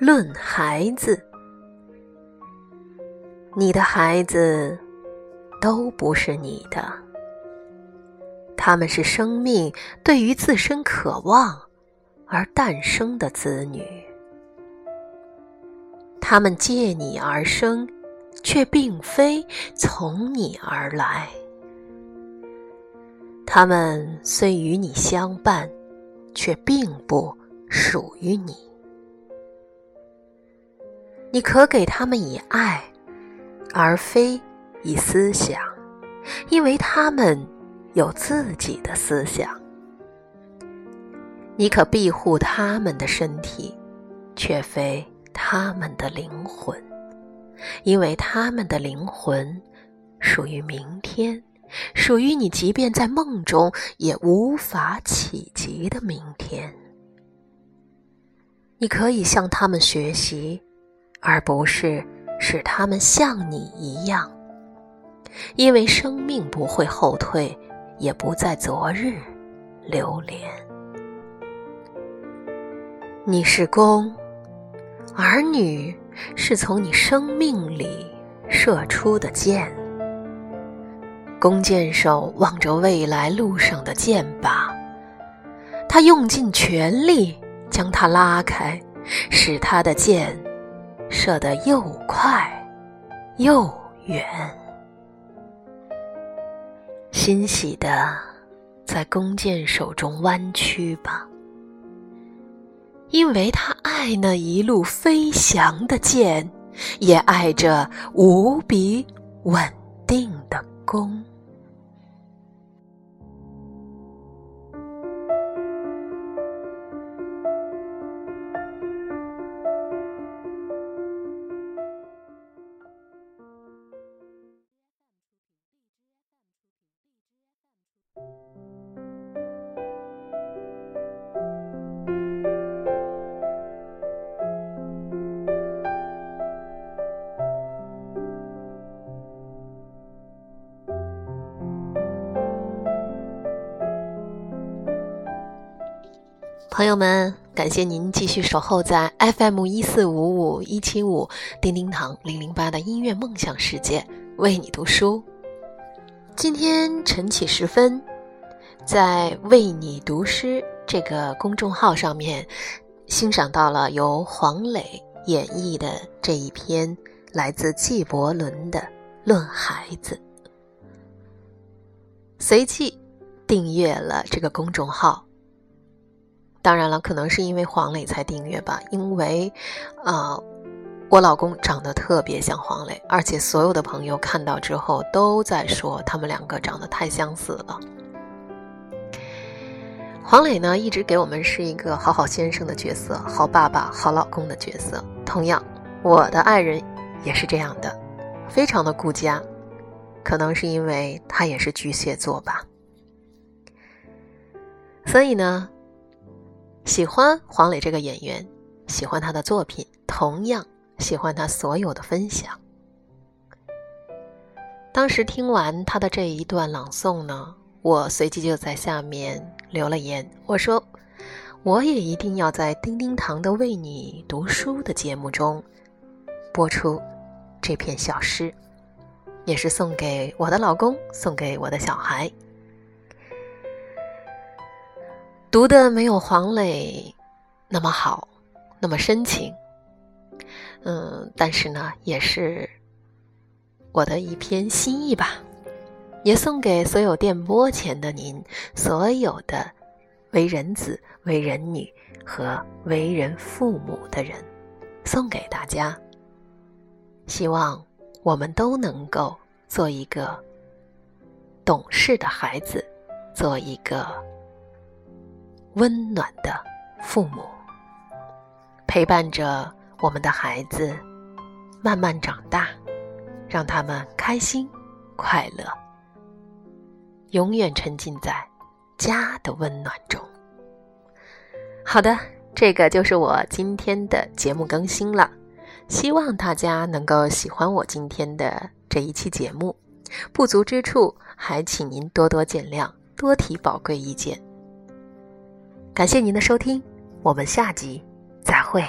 [0.00, 1.22] 论孩子，
[3.54, 4.78] 你的孩子
[5.60, 6.90] 都不是你的，
[8.56, 9.70] 他们是生命
[10.02, 11.60] 对于自身渴望
[12.26, 13.84] 而诞生的子女，
[16.18, 17.86] 他们借你而生，
[18.42, 21.28] 却并非从你而来。
[23.46, 25.68] 他们虽与你相伴，
[26.34, 27.36] 却并不
[27.68, 28.69] 属于你。
[31.32, 32.82] 你可给他们以爱，
[33.72, 34.40] 而非
[34.82, 35.60] 以思想，
[36.48, 37.46] 因为他们
[37.94, 39.60] 有自己的思想。
[41.56, 43.78] 你可庇护他们的身体，
[44.34, 46.82] 却非他们的灵魂，
[47.84, 49.62] 因为他们的灵魂
[50.18, 51.40] 属于明天。
[51.94, 56.74] 属于你，即便在梦中也无法企及的明天。
[58.78, 60.60] 你可以向他们学习，
[61.20, 62.02] 而不是
[62.38, 64.30] 使他们像你一样，
[65.54, 67.56] 因为生命不会后退，
[67.98, 69.14] 也不在昨日
[69.86, 70.40] 流连。
[73.26, 74.10] 你是弓，
[75.14, 75.94] 儿女
[76.34, 78.06] 是从你生命里
[78.48, 79.70] 射出的箭。
[81.38, 84.74] 弓箭手望着未来路上的箭靶，
[85.86, 87.38] 他用尽全力
[87.70, 90.36] 将它拉开，使他的箭
[91.10, 92.48] 射得又快
[93.38, 93.70] 又
[94.06, 94.24] 远。
[97.10, 98.16] 欣喜的
[98.86, 101.26] 在弓箭手中弯曲吧，
[103.10, 106.48] 因为他爱那一路飞翔的箭，
[107.00, 109.04] 也爱着无比
[109.42, 109.62] 稳
[110.06, 111.22] 定的弓。
[146.70, 151.28] 朋友们，感谢您继续守候在 FM 一四五五一七五
[151.60, 154.06] 叮叮堂零零八的音乐梦想世界，
[154.36, 155.22] 为你读书。
[156.36, 158.00] 今天晨起时分，
[158.86, 162.46] 在为你读诗这个公众号上面，
[163.08, 166.96] 欣赏到了由黄磊演绎的这一篇
[167.32, 168.78] 来自纪伯伦的
[169.24, 170.14] 《论孩子》，
[172.38, 172.96] 随即
[173.48, 175.26] 订阅了这个公众号。
[176.62, 179.50] 当然了，可能是因为黄磊才订阅吧，因为，
[180.04, 180.38] 啊，
[181.08, 187.80] 我老公长得特别像黄磊，而且所有的朋友看到之后都在说他们两个长得太相似了。
[190.22, 195.02] 黄磊呢，一直给我们是一个好好先生的角色，好爸爸、好老公的角色。
[195.24, 195.64] 同样，
[196.02, 196.80] 我的爱人
[197.24, 197.98] 也是这样的，
[198.50, 199.42] 非常的顾家，
[200.22, 202.62] 可能是因为他也是巨蟹座吧。
[205.06, 205.66] 所以呢。
[206.90, 208.44] 喜欢黄磊这个演员，
[208.88, 210.66] 喜欢他的作品，同样
[210.98, 212.58] 喜欢他所有的分享。
[214.92, 219.40] 当时听完他的这一段朗诵呢，我随即就在下面
[219.70, 220.82] 留了言，我说
[221.62, 225.62] ：“我也一定要在叮叮堂的为你读书的节目中
[226.52, 227.00] 播出
[227.62, 228.52] 这篇小诗，
[229.44, 232.28] 也是送给我的老公，送给我的小孩。”
[235.50, 237.12] 读的没有黄磊
[237.68, 238.28] 那么好，
[238.78, 239.52] 那么深情，
[240.84, 242.70] 嗯，但是呢，也是
[243.90, 245.42] 我的一篇心意吧，
[246.22, 248.40] 也送给所有电波前的您，
[248.76, 249.68] 所有的
[250.30, 251.92] 为人子、为人女
[252.24, 254.36] 和为人父母的人，
[255.04, 255.98] 送给大家。
[257.26, 257.84] 希望
[258.22, 259.36] 我们都能够
[259.66, 260.38] 做一个
[261.64, 262.84] 懂事的孩子，
[263.34, 264.06] 做一个。
[265.74, 266.52] 温暖的
[267.00, 267.44] 父母，
[268.86, 270.96] 陪伴着我们的孩子
[271.80, 272.68] 慢慢长大，
[273.48, 274.68] 让他们开心
[275.16, 275.64] 快乐，
[277.30, 278.34] 永远沉浸在
[278.98, 280.20] 家的温暖中。
[281.84, 282.18] 好的，
[282.54, 285.30] 这个就是我今天的节目更新了，
[285.88, 289.74] 希望大家能够喜欢我今天的这一期节目。
[290.32, 294.49] 不足之处，还请您多多见谅，多提宝贵意见。
[296.00, 296.82] 感谢您的收听，
[297.22, 298.02] 我们下集
[298.42, 298.82] 再会。